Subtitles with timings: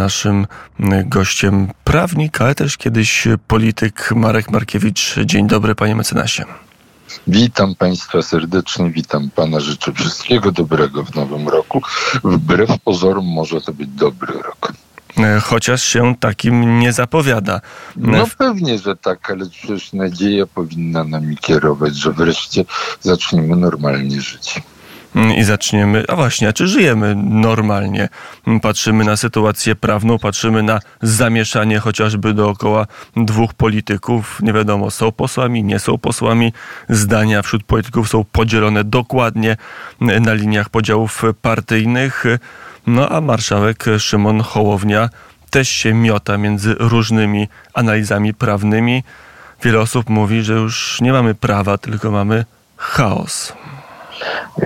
[0.00, 0.46] naszym
[1.06, 5.14] gościem prawnik, ale też kiedyś polityk Marek Markiewicz.
[5.24, 6.44] Dzień dobry, panie mecenasie.
[7.26, 11.82] Witam Państwa serdecznie, witam Pana, życzę wszystkiego dobrego w nowym roku.
[12.24, 14.72] Wbrew pozorom może to być dobry rok.
[15.42, 17.60] Chociaż się takim nie zapowiada.
[17.96, 22.64] No pewnie, że tak, ale przecież nadzieja powinna nami kierować, że wreszcie
[23.00, 24.60] zaczniemy normalnie żyć.
[25.16, 26.04] Mm, i zaczniemy.
[26.08, 28.08] A właśnie, a czy żyjemy normalnie?
[28.46, 34.38] Mm, patrzymy na sytuację prawną, patrzymy na zamieszanie chociażby dookoła dwóch polityków.
[34.42, 36.52] Nie wiadomo, są posłami, nie są posłami.
[36.88, 39.56] Zdania wśród polityków są podzielone dokładnie
[40.02, 42.24] mm, na liniach podziałów partyjnych.
[42.86, 45.08] No a marszałek Szymon Hołownia
[45.50, 49.04] też się miota między różnymi analizami prawnymi.
[49.62, 52.44] Wiele osób mówi, że już nie mamy prawa, tylko mamy
[52.76, 53.52] chaos.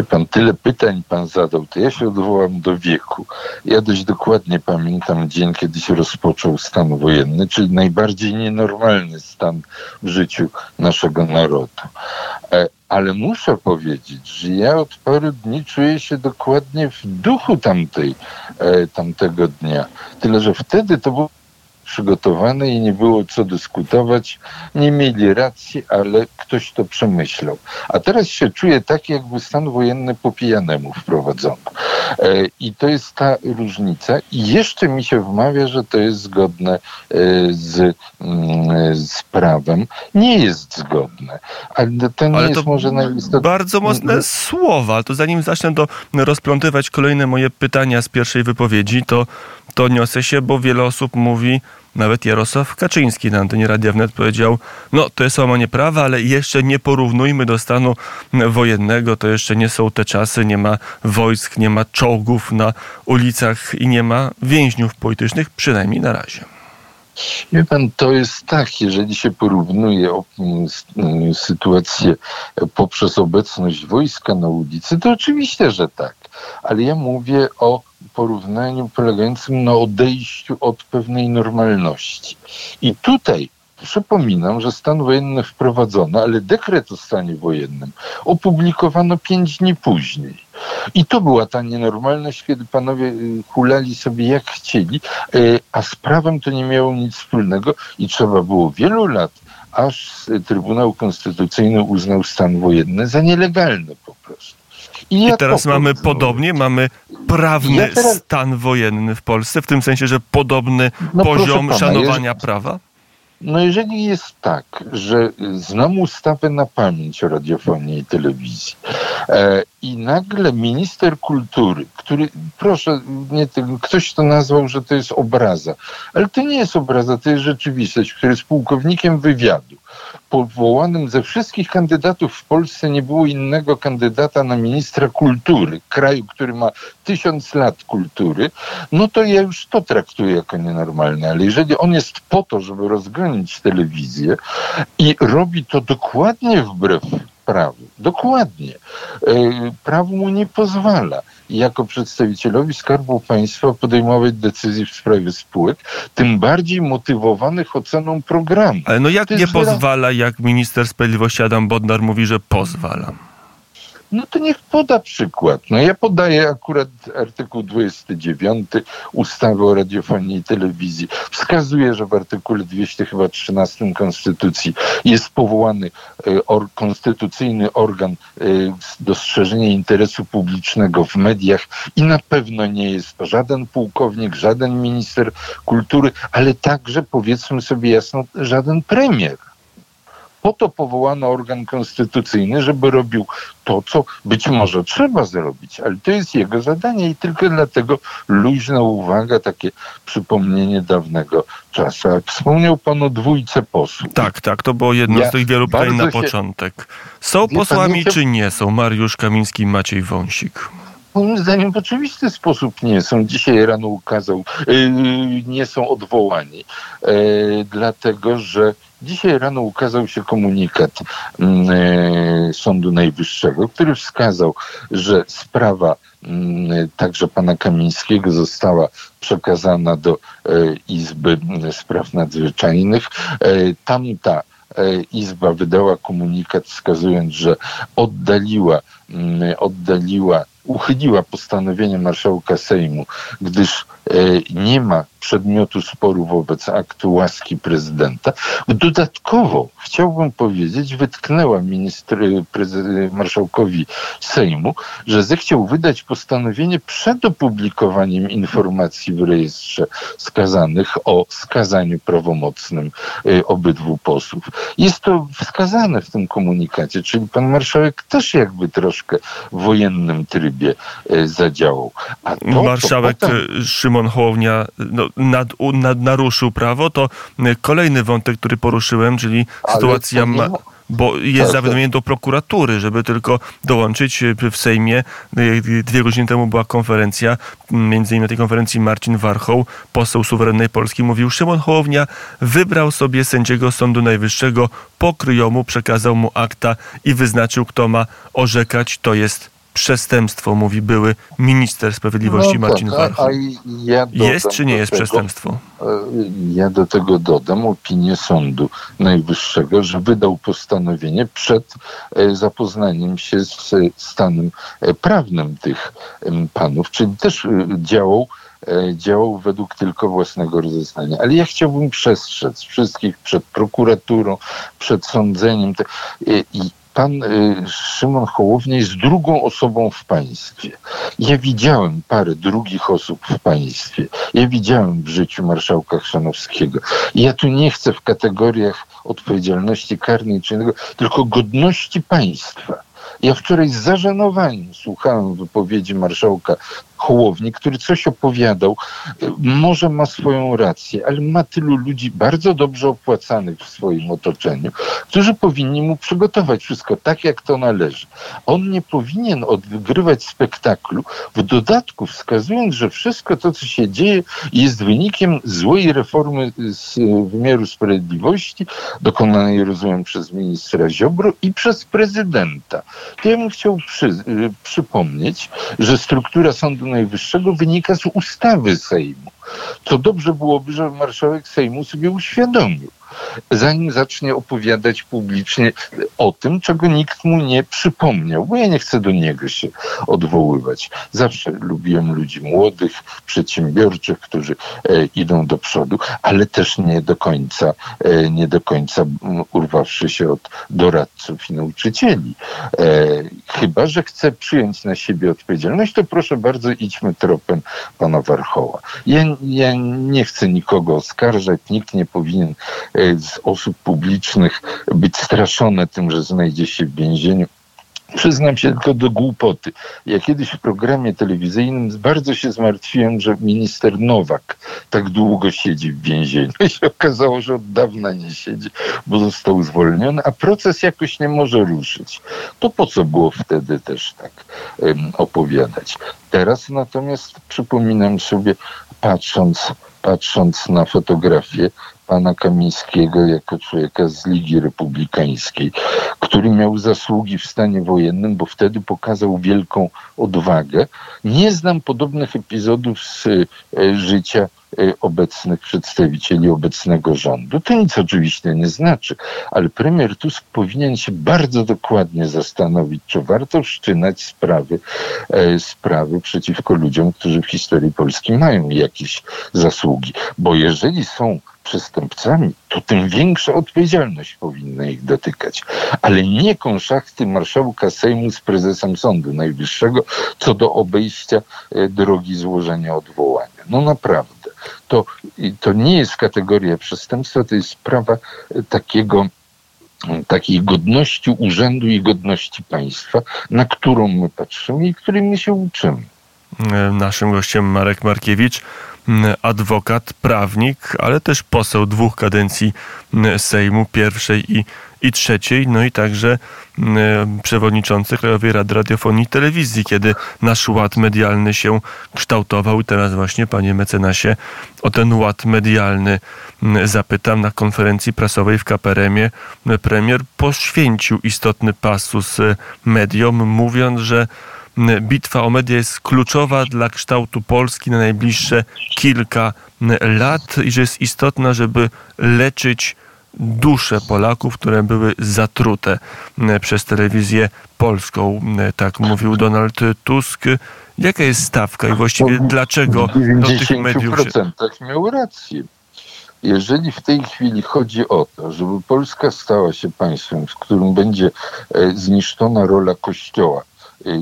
[0.08, 3.26] Pan, tyle pytań pan zadał, to ja się odwołam do wieku.
[3.64, 9.61] Ja dość dokładnie pamiętam dzień, kiedy się rozpoczął stan wojenny, czyli najbardziej nienormalny stan
[10.02, 11.69] w życiu naszego narodu.
[12.52, 18.14] E, ale muszę powiedzieć, że ja od paru dni czuję się dokładnie w duchu tamtej,
[18.58, 19.84] e, tamtego dnia.
[20.20, 21.30] Tyle, że wtedy to było
[21.84, 24.38] przygotowane i nie było co dyskutować.
[24.74, 27.58] Nie mieli racji, ale ktoś to przemyślał.
[27.88, 31.56] A teraz się czuję tak, jakby stan wojenny po pijanemu wprowadzono.
[32.18, 34.18] E, I to jest ta różnica.
[34.32, 36.78] I jeszcze mi się wmawia, że to jest zgodne e,
[37.50, 39.86] z, mm, z prawem.
[40.14, 41.38] Nie jest zgodne.
[41.74, 43.40] Ale to nie ale jest to może najistotniejsze.
[43.40, 45.02] Bardzo mocne słowa.
[45.02, 49.27] To zanim zacznę to rozplątywać kolejne moje pytania z pierwszej wypowiedzi, to,
[49.74, 51.60] to niosę się, bo wiele osób mówi,
[51.97, 54.59] nawet Jarosław Kaczyński na antenie Radia Wnet powiedział,
[54.92, 57.97] no to jest łamanie prawa, ale jeszcze nie porównujmy do stanu
[58.33, 62.73] wojennego, to jeszcze nie są te czasy, nie ma wojsk, nie ma czołgów na
[63.05, 66.45] ulicach i nie ma więźniów politycznych, przynajmniej na razie.
[67.53, 70.11] Wie pan, to jest tak, jeżeli się porównuje
[71.34, 72.14] sytuację
[72.75, 76.14] poprzez obecność wojska na ulicy, to oczywiście, że tak.
[76.63, 77.83] Ale ja mówię o
[78.15, 82.37] porównaniu polegającym na odejściu od pewnej normalności.
[82.83, 83.48] I tutaj
[83.83, 87.92] Przypominam, że stan wojenny wprowadzono, ale dekret o stanie wojennym
[88.25, 90.37] opublikowano pięć dni później.
[90.95, 95.01] I to była ta nienormalność, kiedy panowie y, hulali sobie jak chcieli,
[95.35, 99.31] y, a z prawem to nie miało nic wspólnego i trzeba było wielu lat,
[99.73, 104.64] aż Trybunał Konstytucyjny uznał stan wojenny za nielegalny po prostu.
[105.11, 106.90] I, I teraz mamy podobnie, mamy
[107.27, 108.17] prawny ja teraz...
[108.17, 112.40] stan wojenny w Polsce, w tym sensie, że podobny no poziom pana, szanowania jest...
[112.40, 112.78] prawa?
[113.40, 118.74] No jeżeli jest tak, że znam ustawę na pamięć o radiofonii i telewizji
[119.28, 122.28] e, i nagle minister kultury, który,
[122.58, 123.00] proszę,
[123.30, 123.46] nie,
[123.83, 125.74] ktoś to nazwał, że to jest obraza,
[126.14, 129.76] ale to nie jest obraza, to jest rzeczywistość, który jest pułkownikiem wywiadu
[130.31, 136.55] powołanym ze wszystkich kandydatów w Polsce nie było innego kandydata na ministra kultury, kraju, który
[136.55, 136.70] ma
[137.05, 138.50] tysiąc lat kultury,
[138.93, 141.31] no to ja już to traktuję jako nienormalne.
[141.31, 144.37] Ale jeżeli on jest po to, żeby rozgonić telewizję
[144.99, 147.02] i robi to dokładnie wbrew
[147.46, 147.76] prawu.
[147.99, 148.75] Dokładnie.
[149.26, 149.32] E,
[149.84, 155.78] prawo mu nie pozwala jako przedstawicielowi Skarbu Państwa podejmować decyzji w sprawie spółek,
[156.14, 158.81] tym bardziej motywowanych oceną programu.
[158.84, 163.12] Ale no jak nie pozwala, jak minister sprawiedliwości Adam Bodnar mówi, że pozwala?
[164.12, 165.61] No to niech poda przykład.
[165.70, 168.70] No ja podaję akurat artykuł 29
[169.12, 171.09] ustawy o radiofonii i telewizji.
[171.31, 174.75] Wskazuje, że w artykule 213 Konstytucji
[175.05, 175.91] jest powołany
[176.26, 178.44] e, or, konstytucyjny organ e,
[179.00, 181.67] dostrzeżenia interesu publicznego w mediach
[181.97, 185.32] i na pewno nie jest to żaden pułkownik, żaden minister
[185.65, 189.37] kultury, ale także powiedzmy sobie jasno, żaden premier.
[190.44, 193.26] Po to powołano organ konstytucyjny, żeby robił
[193.64, 198.81] to, co być może trzeba zrobić, ale to jest jego zadanie i tylko dlatego luźna
[198.81, 199.70] uwaga, takie
[200.06, 202.08] przypomnienie dawnego czasu.
[202.26, 204.12] Wspomniał pan o dwójce posłów.
[204.14, 206.11] Tak, tak, to było jedno ja z tych wielu pytań na się...
[206.11, 206.88] początek.
[207.20, 210.69] Są posłami, czy nie są Mariusz Kamiński i Maciej Wąsik?
[211.14, 213.25] Moim zdaniem w oczywisty sposób nie są.
[213.25, 216.64] Dzisiaj rano ukazał, yy, nie są odwołani,
[217.02, 220.90] yy, dlatego że dzisiaj rano ukazał się komunikat
[221.38, 224.55] yy, Sądu Najwyższego, który wskazał,
[224.90, 228.88] że sprawa mm, także pana Kamińskiego została
[229.20, 230.19] przekazana do
[230.88, 231.38] Izby
[231.72, 233.08] Spraw Nadzwyczajnych.
[233.84, 234.43] Tamta
[235.12, 237.56] Izba wydała komunikat wskazując, że
[237.96, 238.81] oddaliła,
[239.11, 243.06] mm, oddaliła uchyliła postanowienie marszałka Sejmu,
[243.40, 243.87] gdyż
[244.51, 248.33] nie ma przedmiotu sporu wobec aktu łaski prezydenta.
[248.69, 252.19] Dodatkowo chciałbym powiedzieć, wytknęła minister,
[253.12, 253.87] marszałkowi
[254.21, 254.75] Sejmu,
[255.06, 259.87] że zechciał wydać postanowienie przed opublikowaniem informacji w rejestrze
[260.19, 262.91] skazanych o skazaniu prawomocnym
[263.27, 264.45] y, obydwu posłów.
[264.79, 269.17] Jest to wskazane w tym komunikacie, czyli pan marszałek też jakby troszkę
[269.53, 270.75] w wojennym trybie
[271.11, 271.93] y, zadziałał.
[272.53, 273.65] To, marszałek potem...
[273.94, 277.08] Y, Szymon Hołownia no, nad, nad, naruszył prawo, to
[277.61, 280.26] kolejny wątek, który poruszyłem, czyli Ale sytuacja...
[280.26, 280.49] Ma
[280.91, 285.05] bo jest zawiadomienie do prokuratury, żeby tylko dołączyć e, w Sejmie.
[285.85, 287.37] Dwie godziny temu była konferencja,
[287.70, 292.06] między innymi na tej konferencji Marcin Warchoł, poseł suwerennej Polski, mówił, Szymon Hołownia
[292.40, 294.69] wybrał sobie sędziego Sądu Najwyższego,
[294.99, 301.15] pokryjomu mu, przekazał mu akta i wyznaczył, kto ma orzekać, to jest przestępstwo, mówi były
[301.38, 303.29] minister sprawiedliwości no, Marcin tak, Warchoł.
[303.76, 305.59] Ja jest czy nie jest tego, przestępstwo?
[305.81, 305.85] E,
[306.53, 311.75] ja do tego dodam opinię Sądu Najwyższego, że wydał postanowienie przed
[312.17, 314.50] e, zapoznaniem się z stanem
[314.81, 315.93] e, prawnym tych
[316.53, 317.47] panów, czyli też
[317.79, 318.29] działał
[318.94, 321.17] działał według tylko własnego rozeznania.
[321.21, 324.37] Ale ja chciałbym przestrzec wszystkich przed prokuraturą,
[324.79, 325.73] przed sądzeniem.
[326.53, 330.70] I pan y, Szymon Hołownia jest drugą osobą w państwie.
[331.19, 334.06] Ja widziałem parę drugich osób w państwie.
[334.35, 336.81] Ja widziałem w życiu marszałka Chrzanowskiego.
[337.14, 342.75] Ja tu nie chcę w kategoriach odpowiedzialności karnej czy innego, tylko godności państwa.
[343.23, 346.56] Ja wczoraj z zażenowaniem słuchałem wypowiedzi marszałka
[347.05, 348.77] Hołowni, który coś opowiadał,
[349.39, 354.73] może ma swoją rację, ale ma tylu ludzi bardzo dobrze opłacanych w swoim otoczeniu,
[355.09, 358.06] którzy powinni mu przygotować wszystko tak, jak to należy.
[358.47, 361.05] On nie powinien odgrywać spektaklu,
[361.35, 364.23] w dodatku wskazując, że wszystko to, co się dzieje,
[364.53, 366.95] jest wynikiem złej reformy z
[367.31, 368.67] wymiaru sprawiedliwości,
[369.00, 372.83] dokonanej, rozumiem, przez ministra Ziobro i przez prezydenta.
[373.23, 374.25] To ja bym chciał przy,
[374.62, 379.31] przypomnieć, że struktura Sądu Najwyższego wynika z ustawy Sejmu.
[379.85, 382.91] To dobrze byłoby, żeby marszałek Sejmu sobie uświadomił
[383.50, 385.73] zanim zacznie opowiadać publicznie
[386.19, 389.69] o tym, czego nikt mu nie przypomniał, bo ja nie chcę do niego się
[390.06, 390.91] odwoływać.
[391.12, 392.93] Zawsze lubiłem ludzi młodych,
[393.26, 399.05] przedsiębiorczych, którzy e, idą do przodu, ale też nie do końca, e, nie do końca
[399.52, 402.35] urwawszy się od doradców i nauczycieli.
[402.79, 402.85] E,
[403.55, 407.62] chyba, że chce przyjąć na siebie odpowiedzialność, to proszę bardzo, idźmy tropem
[407.99, 408.81] pana Warchoła.
[409.06, 412.55] Ja, ja nie chcę nikogo oskarżać, nikt nie powinien
[413.19, 414.62] z osób publicznych
[414.95, 417.47] być straszone tym, że znajdzie się w więzieniu.
[418.17, 419.73] Przyznam się tylko do głupoty.
[420.06, 424.56] Ja kiedyś w programie telewizyjnym bardzo się zmartwiłem, że minister Nowak
[424.91, 426.53] tak długo siedzi w więzieniu.
[426.61, 428.69] I się okazało, że od dawna nie siedzi,
[429.06, 432.21] bo został zwolniony, a proces jakoś nie może ruszyć.
[432.59, 434.33] To po co było wtedy też tak
[434.79, 435.99] um, opowiadać?
[436.31, 438.55] Teraz natomiast przypominam sobie,
[439.00, 439.73] patrząc,
[440.05, 441.71] patrząc na fotografię,
[442.06, 445.73] pana Kamińskiego jako człowieka z Ligi Republikańskiej,
[446.21, 450.87] który miał zasługi w stanie wojennym, bo wtedy pokazał wielką odwagę.
[451.25, 453.47] Nie znam podobnych epizodów z e,
[453.97, 454.49] życia
[455.00, 457.61] obecnych przedstawicieli obecnego rządu.
[457.61, 459.16] To nic oczywiście nie znaczy,
[459.50, 464.78] ale premier Tusk powinien się bardzo dokładnie zastanowić, czy warto wszczynać sprawy,
[465.31, 470.12] e, sprawy przeciwko ludziom, którzy w historii Polski mają jakieś zasługi.
[470.38, 475.62] Bo jeżeli są przestępcami, to tym większa odpowiedzialność powinna ich dotykać.
[476.02, 480.04] Ale nie konszachty marszałka Sejmu z prezesem Sądu Najwyższego
[480.38, 483.64] co do obejścia e, drogi złożenia odwołania.
[483.69, 484.44] No naprawdę.
[484.88, 485.05] To,
[485.61, 489.26] to nie jest kategoria przestępstwa, to jest sprawa e, takiego
[490.26, 496.03] takiej godności urzędu i godności państwa, na którą my patrzymy i której my się uczymy.
[496.73, 498.62] E, naszym gościem Marek Markiewicz
[499.42, 502.73] adwokat, prawnik, ale też poseł dwóch kadencji
[503.38, 504.64] Sejmu, pierwszej i,
[505.02, 506.38] i trzeciej, no i także
[507.42, 511.80] przewodniczący Krajowej Rady Radiofonii i Telewizji, kiedy nasz ład medialny się
[512.14, 512.80] kształtował.
[512.80, 514.37] I teraz właśnie, panie mecenasie,
[514.82, 516.20] o ten ład medialny
[516.84, 517.40] zapytam.
[517.40, 519.30] Na konferencji prasowej w KPRM-ie
[519.82, 522.37] premier poświęcił istotny pasus
[522.84, 524.26] mediom, mówiąc, że
[525.00, 528.64] bitwa o media jest kluczowa dla kształtu Polski na najbliższe
[528.97, 529.52] kilka
[530.00, 532.97] lat i że jest istotna, żeby leczyć
[533.35, 535.99] dusze Polaków, które były zatrute
[536.61, 538.40] przez telewizję polską.
[538.76, 540.45] Tak mówił Donald Tusk.
[540.99, 544.14] Jaka jest stawka i właściwie dlaczego do tych mediów...
[544.78, 545.62] W miał rację.
[546.43, 551.31] Jeżeli w tej chwili chodzi o to, żeby Polska stała się państwem, w którym będzie
[551.75, 553.62] e, zniszczona rola Kościoła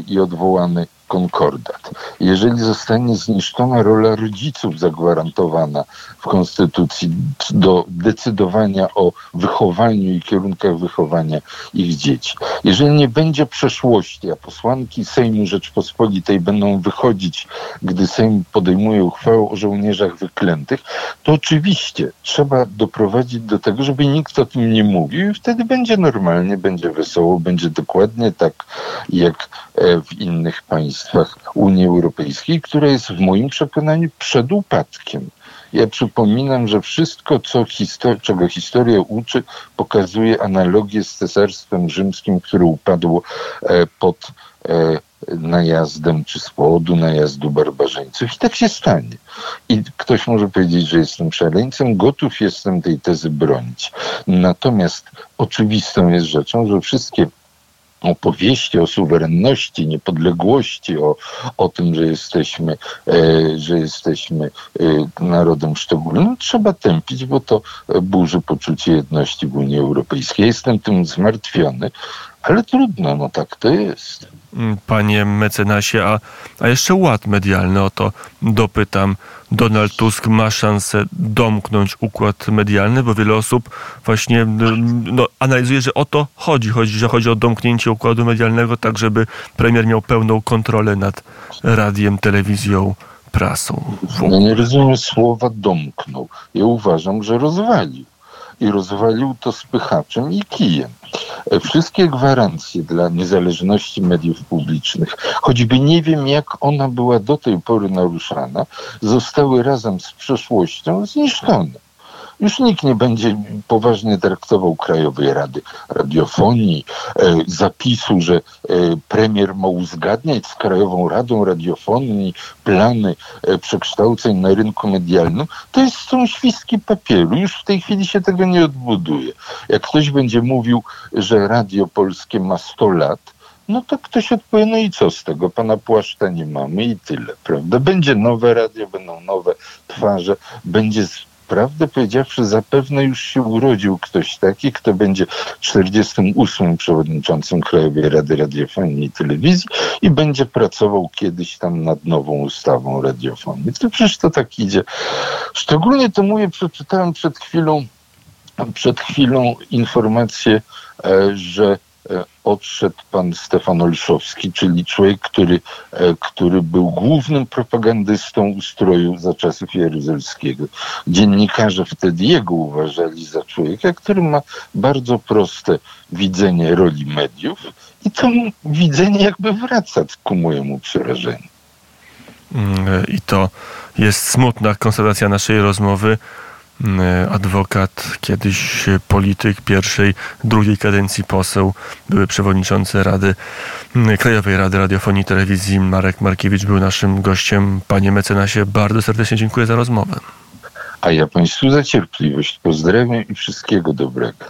[0.09, 1.91] i odwołany konkordat.
[2.21, 5.85] Jeżeli zostanie zniszczona rola rodziców zagwarantowana
[6.19, 7.11] w Konstytucji
[7.51, 11.39] do decydowania o wychowaniu i kierunkach wychowania
[11.75, 17.49] ich dzieci, jeżeli nie będzie przeszłości, a posłanki Sejmu Rzeczpospolitej będą wychodzić,
[17.83, 20.81] gdy Sejm podejmuje uchwałę o żołnierzach wyklętych,
[21.23, 25.97] to oczywiście trzeba doprowadzić do tego, żeby nikt o tym nie mówił i wtedy będzie
[25.97, 28.65] normalnie, będzie wesoło, będzie dokładnie tak
[29.09, 35.31] jak e, w innych państwach państwach Unii Europejskiej, która jest w moim przekonaniu przed upadkiem.
[35.73, 39.43] Ja przypominam, że wszystko, co histor- czego historia uczy,
[39.77, 43.23] pokazuje analogię z Cesarstwem Rzymskim, które upadło
[43.63, 44.17] e, pod
[44.69, 48.35] e, najazdem czy z powodu najazdu barbarzyńców.
[48.35, 49.17] I tak się stanie.
[49.69, 53.93] I ktoś może powiedzieć, że jestem szaleńcem, gotów jestem tej tezy bronić.
[54.27, 57.27] Natomiast oczywistą jest rzeczą, że wszystkie
[58.03, 61.17] opowieści o suwerenności, niepodległości, o,
[61.57, 62.77] o tym, że jesteśmy,
[63.09, 67.63] e, że jesteśmy e, narodem szczególnym, trzeba tępić, bo to
[68.03, 70.47] burzy poczucie jedności w Unii Europejskiej.
[70.47, 71.91] Jestem tym zmartwiony,
[72.43, 74.42] ale trudno, no tak to jest.
[74.57, 76.21] Mm, panie mecenasie, a,
[76.61, 79.17] a jeszcze ład medialny, o to dopytam.
[79.53, 83.71] Donald Tusk ma szansę domknąć układ medialny, bo wiele osób
[84.05, 84.47] właśnie
[85.13, 86.69] no, analizuje, że o to chodzi.
[86.69, 91.23] chodzi, że chodzi o domknięcie układu medialnego, tak żeby premier miał pełną kontrolę nad
[91.63, 92.95] radiem, telewizją,
[93.33, 93.97] prasą.
[94.29, 96.29] No nie rozumiem słowa domknął.
[96.55, 98.05] Ja uważam, że rozwalił.
[98.63, 100.91] I rozwalił to spychaczem i kijem.
[101.51, 107.61] E, wszystkie gwarancje dla niezależności mediów publicznych, choćby nie wiem, jak ona była do tej
[107.61, 108.67] pory naruszana,
[109.01, 111.92] zostały razem z przeszłością zniszczone.
[112.41, 113.37] Już nikt nie będzie
[113.69, 116.85] poważnie traktował Krajowej Rady Radiofonii,
[117.17, 118.41] e, zapisu, że e,
[119.09, 122.35] premier ma uzgadniać z Krajową Radą Radiofonii
[122.65, 125.47] plany e, przekształceń na rynku medialnym.
[125.73, 127.37] To jest są świstki papieru.
[127.37, 129.33] Już w tej chwili się tego nie odbuduje.
[129.69, 133.21] Jak ktoś będzie mówił, że Radio Polskie ma 100 lat,
[133.69, 135.51] no to ktoś odpowie, no i co z tego?
[135.51, 137.81] Pana płaszcza nie mamy i tyle, prawda?
[137.81, 139.55] Będzie nowe radio, będą nowe
[139.89, 141.07] twarze, będzie
[141.53, 145.27] prawdę powiedziawszy, zapewne już się urodził ktoś taki, kto będzie
[145.61, 146.77] 48.
[146.77, 149.69] przewodniczącym Krajowej Rady Radiofonii i Telewizji
[150.03, 153.73] i będzie pracował kiedyś tam nad nową ustawą radiofonii.
[153.73, 154.83] To przecież to tak idzie.
[155.55, 157.87] Szczególnie to mówię, przeczytałem przed chwilą,
[158.75, 160.63] przed chwilą informację,
[161.05, 161.79] e, że
[162.45, 165.61] odszedł pan Stefan Olszowski, czyli człowiek, który,
[165.93, 170.65] e, który był głównym propagandystą ustroju za czasów Jaruzelskiego.
[171.07, 174.43] Dziennikarze wtedy jego uważali za człowieka, który ma
[174.75, 175.79] bardzo proste
[176.13, 177.59] widzenie roli mediów
[178.05, 178.29] i to
[178.65, 181.49] widzenie jakby wraca ku mojemu przerażeniu.
[182.55, 183.49] Mm, I to
[183.99, 186.19] jest smutna konstatacja naszej rozmowy.
[186.81, 190.15] Mm, adwokat, kiedyś polityk pierwszej,
[190.45, 191.75] drugiej kadencji poseł,
[192.09, 193.35] były przewodniczący Rady
[193.97, 197.81] mm, Krajowej Rady Radiofonii i Telewizji Marek Markiewicz był naszym gościem.
[197.89, 200.21] Panie mecenasie, bardzo serdecznie dziękuję za rozmowę.
[201.01, 202.61] A ja Państwu za cierpliwość.
[202.63, 204.45] Pozdrawiam i wszystkiego dobrego.